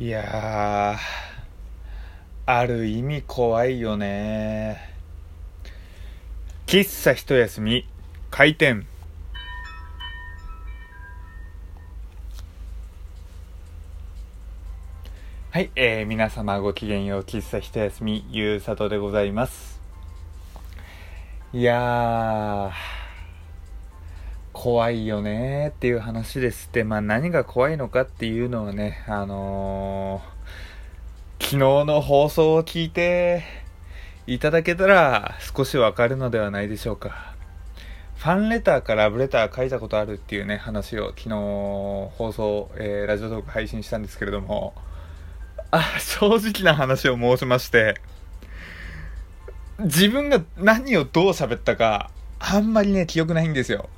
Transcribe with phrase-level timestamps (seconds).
[0.00, 0.96] いや、
[2.46, 4.94] ある意味怖いよね。
[6.66, 7.84] 喫茶一休み、
[8.30, 8.86] 開店。
[15.50, 19.80] はい、えー、皆様ごきげんよう、喫茶一休み、ゆうさとでございます。
[21.52, 22.97] いやー、
[24.68, 33.44] 怖いよねっていう話ですって、まあ何が怖いのかっていうのはね、あのー、昨日の放送を聞いて
[34.26, 37.34] いただけたら少しわかるのではないでしょうか。
[38.16, 44.74] ファンレターかラブレター書いたことあるっていうね、話を昨日放送、えー、ラジオトーク配信したんですけれども、
[45.70, 47.94] あ、正直な話を申しまして、
[49.78, 53.88] 自分が何をどう喋ったか、あんまりね、記憶ないんですよ。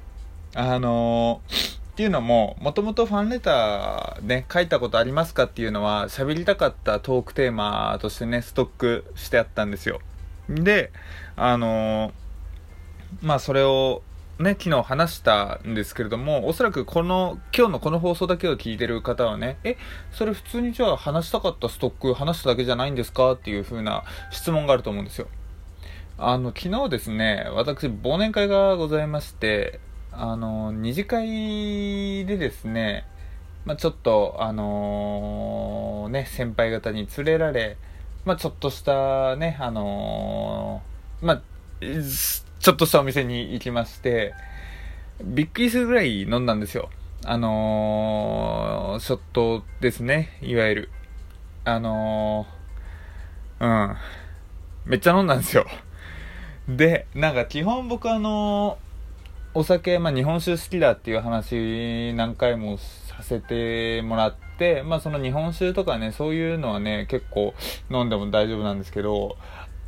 [0.55, 10.01] あのー、っていうのも、もともとファンレターね、書いたことありますかっていうのは、喋りたかったトークテーマとしてね、ストックしてあったんですよ。
[10.49, 10.93] で、
[11.37, 14.03] あのー、まあそれを
[14.41, 19.77] ね、昨日話したんですけれども、おそらくこの、今日のこの放送だけを聞いてる方はね、え、
[20.13, 25.29] それ普通にじゃあ話したかったストック話しただけじゃないんですかっていう風な質問があると思うんですよ。
[26.17, 29.79] あの、昨日ですね、私、忘年会がございまして、
[30.13, 33.07] あの、二次会でですね、
[33.65, 37.77] まあ、ちょっと、あのー、ね、先輩方に連れられ、
[38.25, 41.43] まあ、ちょっとしたね、あのー、まあ、
[41.81, 44.35] ちょっとしたお店に行きまして、
[45.23, 46.91] びっくりするぐらい飲んだんですよ。
[47.25, 50.91] あのー、ショットですね、いわゆる。
[51.65, 53.97] あのー、うん。
[54.87, 55.67] めっちゃ飲んだんですよ。
[56.69, 58.90] で、なんか基本僕あのー、
[59.53, 67.55] お酒、まあ日本酒好きだっていう話何回もさせてもらって、まあその日本酒とかね、そういうのはね、結構
[67.91, 69.37] 飲んでも大丈夫なんですけど、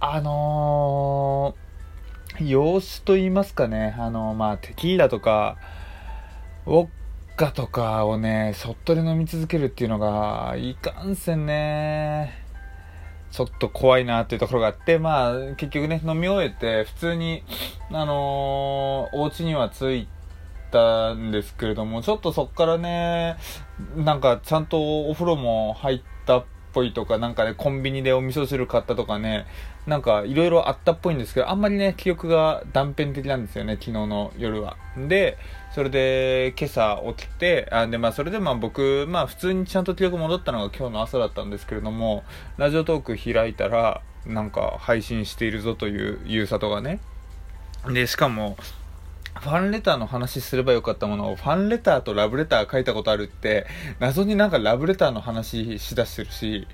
[0.01, 5.57] あのー、様子と言いますかね、あの、まあ、テキーラとか、
[6.67, 6.89] ウォッ
[7.37, 12.43] カとかをね、ショットで飲み続けるっていうのが、いかんせんね、
[13.33, 17.43] ちょっと怖いなっていうところがあって、まあ、結局ね、飲み終えて、普通に、
[17.91, 20.09] あのー、お家には着い
[20.71, 23.37] たんですけれども、ちょっとそっからね、
[23.97, 29.47] なんかちゃんとお風呂も入ったっぽいとか、なんかね、コンビニでお味噌汁買ったとかね、
[29.87, 34.77] なんかいろいろあったっぽいんですけど、あんまりね、記憶が断片的なんですよね、昨日の夜は。
[34.97, 35.39] で、
[35.75, 42.25] それで今朝起きて、あで、まあそれでまあ僕、まあ普通にちゃんと記憶戻ったのが今日の朝だったんですけれども、
[42.57, 47.01] ラジオトーク開いたら、なんか配信しているぞというゆうさとがね。
[47.87, 48.57] で、しかも、
[49.35, 53.67] ファンレターの話すればよかったものを、ファンレターとラブレター書いたことあるって、
[53.99, 56.69] 謎になんかラブレターの話しだしてるし、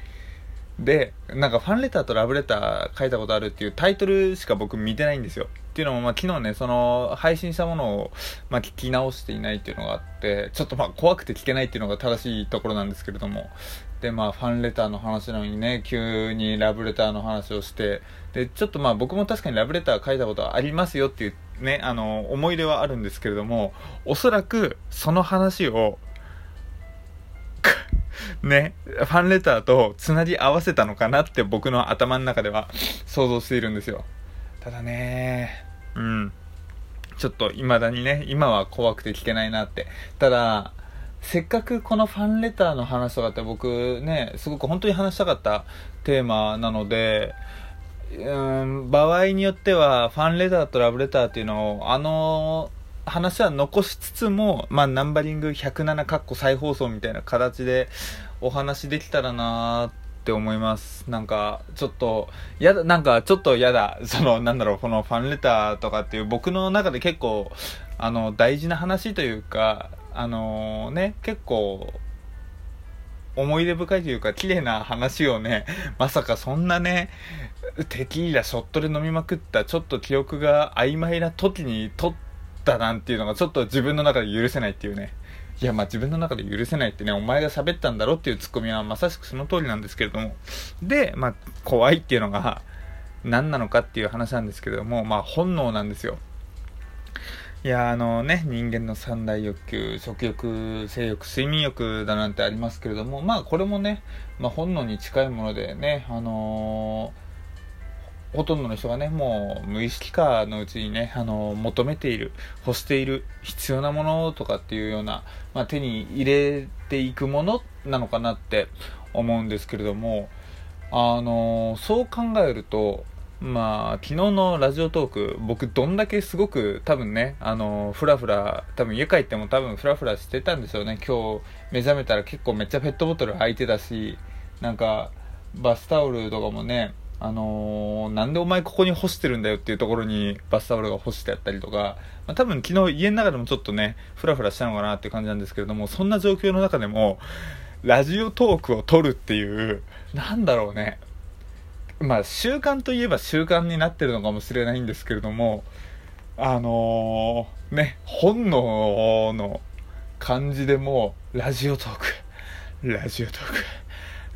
[0.78, 5.47] で、なんかファンレターとラブレター書いたことあるっていうタイトルしか僕見てないんですよ。
[5.47, 8.10] っていうのも、まあ昨日ね、その配信したものを、
[8.50, 13.50] まあ聞き直していないっていうのがあって、ちょっとまあ怖くて聞けないっていうのが正しいところなんですけれども。
[14.00, 23.72] で、まあファンレターの話なのにね、急にラブレターの話をして、で、ちょっとまあ僕も確かにラブレター書いたことはありますよっていうね、あの、思い出はあるんですけれども、
[24.04, 25.98] おそらくその話を
[28.42, 32.69] ね、ファンレターとつなぎ合わせたのかなって僕の頭の中では
[33.06, 34.04] 想像しているんですよ。
[34.60, 36.32] ただね、うん。
[37.16, 39.86] ちょっと未だにね、今は怖くて聞けないなって。
[40.19, 40.72] ただ、
[41.20, 45.64] せっかくこのファンレターの話とかって僕ね、すごく本当に話したかった
[46.04, 47.34] テーマなので、
[48.16, 48.30] う
[48.64, 52.70] ん、場合によってはファンレターとラブレターっていうのをあの
[53.08, 57.88] 話は残しつつも、まあ、ナンバリング107カッコ再放送みたいな形で
[58.40, 61.04] お話できたらなって思います。
[61.08, 63.98] なんか、ちょっと、やだ、なんか、ちょっとやだ。
[64.04, 67.50] その、なんだろう、このファンレターとかっていう僕の中で結構、
[67.96, 71.92] あの、大事な話というか、あのー、ね、結構、
[73.36, 75.65] 思い出深いというか、綺麗な話をね、
[75.97, 77.09] まさかそんなね、
[77.88, 82.15] テキーラショットで飲みまくった、ちょっと記憶が曖昧な時に撮っ
[82.65, 85.15] たなんていうのがちょっと自分の中で許せないっていうね。
[85.62, 90.34] いや、まあ自分の中で許せないってね、お前が喋ったんだろっていうツッコミはまさしくその通りなんですけれども。
[90.82, 92.62] で、まあ怖いっていうのが
[93.22, 96.18] 何なのかっていう話なんですけども、まあ本能なんですよ。
[97.65, 104.03] いや、あのね、人間の三大欲求、食欲、性欲、睡眠欲だなんてありますけれども、まあこれもね、
[104.39, 107.28] まあ本能に近いものでね、あのー
[108.34, 112.33] ほとんどの人がね、もう無意識化のうちにね、あの、求めている、
[112.66, 115.25] 欲している、必要なものとかっていうような、
[115.55, 118.69] まあ、手に入れていくものなのかなって
[119.15, 120.28] 思うんですけれども、
[120.91, 123.05] あの、そう考えると、
[123.40, 130.98] まあ、昨日のラジオトーク、僕どんだけすごく多分ね、あの、ふらふら、多分家帰っても多分ふらふらしてたんですよね。
[131.06, 131.40] 今日
[131.70, 134.18] 目覚めたら結構めっちゃペットボトル空いてたし、
[134.60, 135.12] なんか、
[135.54, 141.96] バスタオルとかもね、あのー、なんでお前ここに干してるんだよっていうところにバスタオルが干してあったりとか、
[142.26, 147.18] まあ、多分昨日家の中でもちょっとね、ふらふらしたのかなっていう感じなんですけれども、そんな状況の中でも、
[147.84, 149.82] ラジオトークを撮るっていう、
[150.12, 150.98] なんだろうね。
[152.00, 155.65] まあ習慣といえば習慣になってるのかもしれないんですけれども、
[156.36, 159.60] あのー、ね、本能の
[160.21, 162.06] 感じでもうラジオトーク、
[162.89, 163.54] ラジオトーク、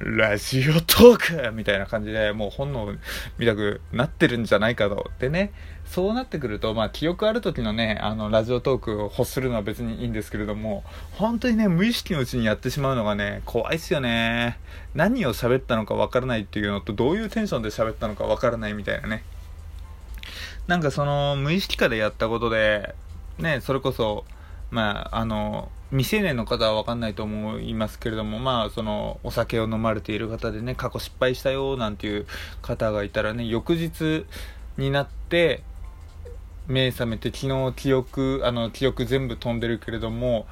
[0.05, 2.95] ラジオトークみたいな感じでもう本能
[3.39, 5.11] 見たくなってるんじゃないかと。
[5.19, 5.53] でね、
[5.85, 10.83] そうなってくると、まあ記憶ある時のね、あのラジオトークを欲するのは別にいいんですけれども、
[11.13, 14.59] 本当にね、無意識のうちにやってしまうのがね、怖いっすよね。
[14.95, 19.23] 何を喋ったのかわからないっていうのと、どういうテンションで喋ったのかわからないみたいなね。
[20.67, 22.95] なんかその無意識化でやったことで、
[23.39, 24.25] ね、それこそ、
[24.73, 32.27] まあ、あの、未成年の方は分かんないと思いますけれども、まあ、その、お酒を飲まれている方でね、過去失敗したよ、なんていう
[32.63, 34.25] 方がいたらね、翌日
[34.79, 35.63] になって、
[36.69, 40.47] 目覚めて、昨日記憶、あの、記憶全部飛んでるけれども、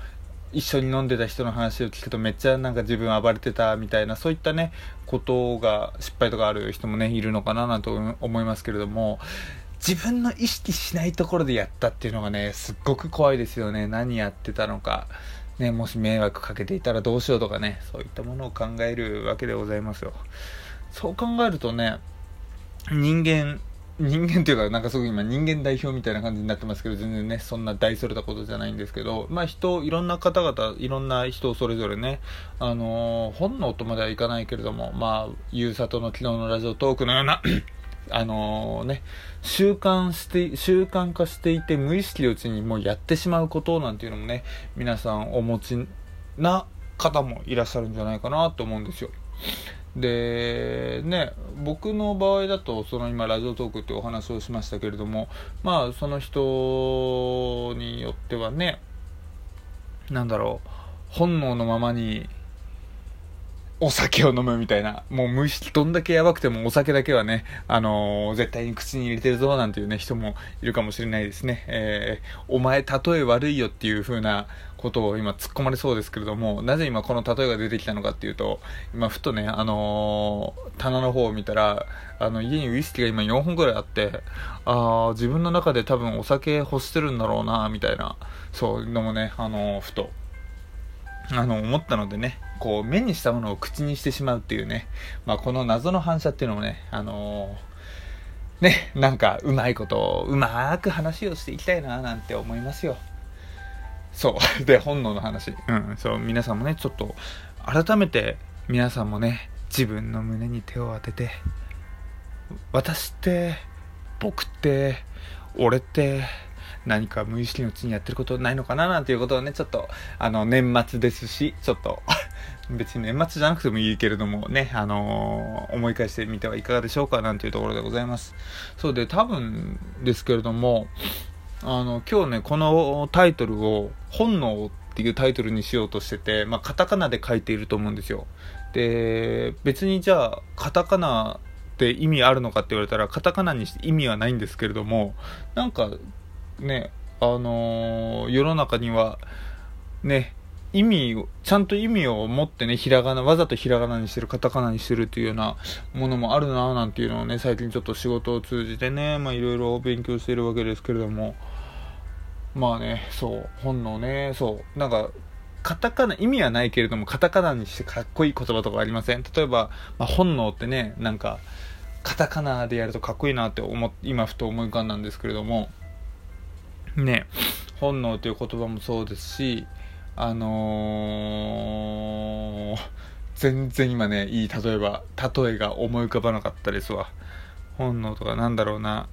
[0.52, 4.72] 一緒に飲んでた人の話を聞くとめっちゃなんか自分暴れてたみたいなそういったね
[5.06, 7.90] ことが失敗とかある人もねいるのかななんて
[8.20, 9.20] 思いますけれども
[9.86, 13.86] 自分の意識しないところでやったっていうのがね、すっごく怖いですよね。
[13.86, 15.06] 何やってたのか。
[15.58, 20.12] ね、もし迷惑かけていたらどうしようとかね、そういったものを考えるわけでございますよ。
[20.90, 21.98] そう考えるとね、
[22.90, 23.60] 人間、
[23.98, 32.20] 人間っていうか、なんかすごく今人間代表みたいな感じになってますけど、全然ね、そんな大それたことじゃないんですけど、まあ人、いろんな方々、いろんな人それぞれね、
[32.58, 37.42] あのー、本能とまではいかないけれども、まあ、ゆうさとの昨日のラジオトークのような
[38.10, 39.02] あのー、ね、
[39.42, 44.44] 習慣して、習慣化していて無意識のうちにもうやってしまうことなんていうのもね、
[44.76, 45.86] 皆さんお持ち
[46.36, 46.66] な
[46.98, 49.10] 方もいらっしゃるんじゃないかなと思うんですよ。
[49.96, 51.32] で、ね、
[51.64, 55.28] 僕の場合だと、その今ラジオトークってお話をしましたけれども、
[55.62, 58.80] まあその人によってはね、
[60.10, 60.68] なんだろう、
[61.10, 62.28] 本能のままに
[63.82, 71.64] お酒を飲むみたいな、もう無意識どんだけやばくてもお酒だけはね、あのー、絶対に口に入れてるぞなんていうね、人もいるかもしれないですね。
[71.66, 78.60] えー、お前例え悪いよっていう風なことを今突っ込まれそうですけれども、なぜ今この例えが出てきたのかっていうと、
[78.92, 81.86] 今ふとね、あのー、棚の方を見たら、
[82.18, 84.22] あの、家にウイスキーが今4本くらいあって、
[84.66, 88.16] ああ、自分の中で多分お酒欲してるんだろうな、みたいな、
[88.52, 90.10] そういうのもね、あのふと
[91.32, 94.86] あの、思ったのでね、こう、目にしたものを口にしてしまうっていうね、
[95.26, 102.96] まあ、この謎の反射っていうのもね、あのー、ね、なんか、うまいこと、うまく話をしていきたいな、なんて思いますよ。
[104.12, 104.64] そう。
[104.66, 105.54] で、本能の話。
[105.68, 107.14] うん、そう、皆さんもね、ちょっと、
[107.64, 108.36] 改めて、
[108.68, 111.30] 皆さんもね、自分の胸に手を当てて、
[112.72, 113.56] 私って、
[114.18, 114.98] 僕って、
[115.56, 116.24] 俺って、
[116.86, 119.88] 何か無意識のうちにやってることないのかななんていうことをね、ちょっと、
[120.18, 122.02] あの、年末ですし、ちょっと
[122.70, 128.34] 別に年末じゃなくてもいいけれどもね、あのー、思い返してみてはいかがでしょうかなんていうところでございます。
[128.76, 130.88] そうで、多分ですけれども、
[131.62, 138.26] あの、今日ね、このタイトルを、本能っていうタイトルにしようとしてて、まあ、カタカナで書いていると思うんですよ。
[138.72, 141.38] で、別にじゃあ、カタカナ
[141.74, 145.14] って意味あるのかって言われたら、カタカナにして意味はないんですけれども、
[145.54, 145.90] なんか、
[146.60, 146.90] ね、
[147.20, 149.18] あのー、世の中には、
[150.02, 150.34] ね、
[150.72, 155.56] 意味を、ちゃんと意味を持ってね、ひらがな、わざとひらがなにしてる、カタカナにしてるっていうような
[155.94, 161.34] ものもあるななんていうのをね、最近ちょっと仕事を通じてね、まあいろいろ勉強しているわけですけれども、
[162.54, 165.10] まあね、そう、本能ね、そう、なんか、
[165.62, 169.22] カタカナ、意味はないけれども、カタカナにしてかっこいい言葉とかありません？
[169.22, 171.38] 例えば、まあ、本能ってね、なんか、
[172.02, 175.68] カタカナでやるとかっこいいなって思今ふと思い浮かんだんですけれども、
[176.96, 177.26] ね、
[177.80, 179.66] 本能という言葉もそうですし、
[180.16, 182.78] あのー、
[183.36, 187.10] 全然今ね、いい例えば、例えが思い浮かばなかったですわ。
[187.78, 189.08] 本能とかなんだろうな。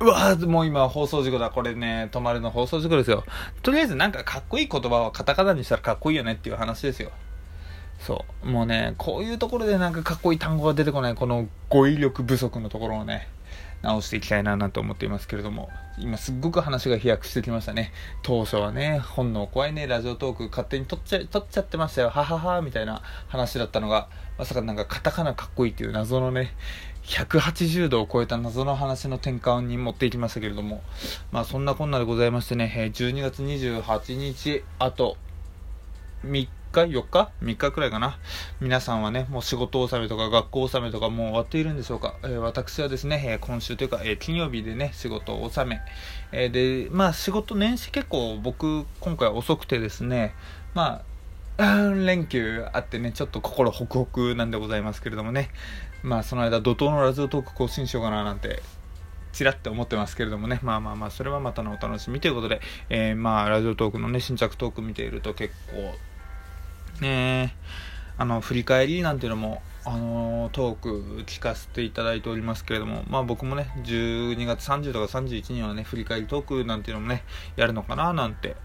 [0.00, 1.50] うわもう今放送事故だ。
[1.50, 3.24] これね、止まるの放送事故ですよ。
[3.62, 7.10] とりあえずなんかかっこいい言葉はカタカナにしたらかっこいいよねっていう話ですよ。
[8.00, 8.48] そう。
[8.48, 13.28] もうね、こういうところでなんかかっこいい単語が出てこない、この語彙力不足のところをね、
[13.82, 17.92] 直していきたいななと思っていますけれども、今すっごく話が飛躍してきましたね。
[18.22, 26.54] 当初はね、本能怖いね、ラジオトーク勝手に撮っちゃ、撮っちゃってましたよ、ははは、みたいな話だったのが、まさかなんかカタカナかっこいいっていう謎のね、
[27.04, 30.82] 180度を超えた謎の話の転換に持っていきましたけれども、
[31.32, 35.16] まあそんなこんなでございましてね、12月28日、あと
[36.24, 36.48] 3
[36.86, 38.18] 日 ?4 日 ?3 日くらいかな。
[38.60, 42.14] 皆さんはね、もう仕事納めとか学校納めとかもう終わっているんでしょうか。
[42.22, 45.80] えー、私はですね、えー、今週というか、えー、金曜日でね、仕事納め。
[46.32, 50.34] えで、まあ仕事年始結構僕、今回遅くてですね、
[50.74, 51.02] ま
[51.58, 55.50] あ、 連休あってね、ちょっと心ホクホクなんでございますけれどもね。
[56.02, 58.62] まあその間、怒涛のラジオトーク更新しようかななんて
[59.38, 62.60] ちらって思ってますけれどもね、まあまあまあ、それはまたのお楽しみということで、
[62.90, 65.94] えー、まあ、ラジオトークのね、新着トーク見ていると結構、
[67.00, 67.54] ね
[68.16, 77.24] あの振り返りなんていうのもあのトーク聞かせていただいておりますけれども、まあ僕もね、12月30とか31にはね、振り返りトークなんていうのもね、
[77.56, 78.56] やるのかななんて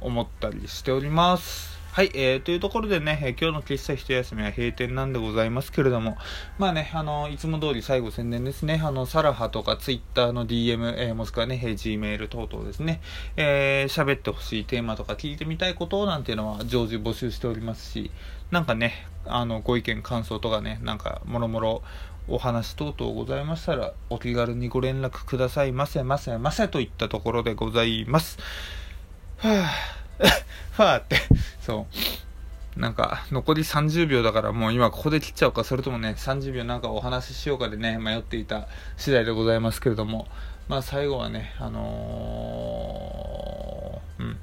[0.00, 1.73] 思ったりしております。
[1.94, 6.16] はい、えー、というところでね、えー、今日の喫茶一休みは閉店なんでございますけれども、
[6.58, 13.00] まあね、あのいつも通り最後宣伝ですね、あの、サラハとかツイッターの DM、えー、もしくはね、えー、Gmail 等々ですね、
[13.36, 18.10] えー、喋ってほしいテーマとか聞いてみたいことなんていうのは常時募集しておりますし、
[18.50, 21.82] なんかね、あの、ご意見、感想とかね、なんか、もろもろ、
[22.26, 25.70] お話等々ございましたら、お気軽にご連絡ください。
[25.70, 28.40] ませませませといったところでございます。
[29.36, 30.24] はぁ、
[30.76, 31.16] ファーって、
[31.60, 31.86] そ
[32.76, 32.80] う。
[32.80, 38.66] なんか、残り30秒だからもう今ここで切っちゃおうか、それともね、30秒なんかお話ししようかでね、迷っていた
[38.96, 40.26] 次第でございますけれども、
[40.66, 44.36] まあ最後はね、あのー、うん、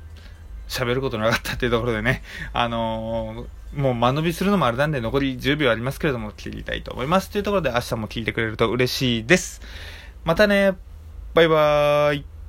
[0.70, 2.24] 喋ることなかったっていうところでね、
[2.54, 7.30] あのー、もう間延びするのもあれなんで残り10秒ありますけれども、切りたいと思います。
[7.32, 9.62] というところで明日も聞いてくれると嬉しいです。
[10.24, 10.72] またね、
[11.34, 12.41] バイバーイ。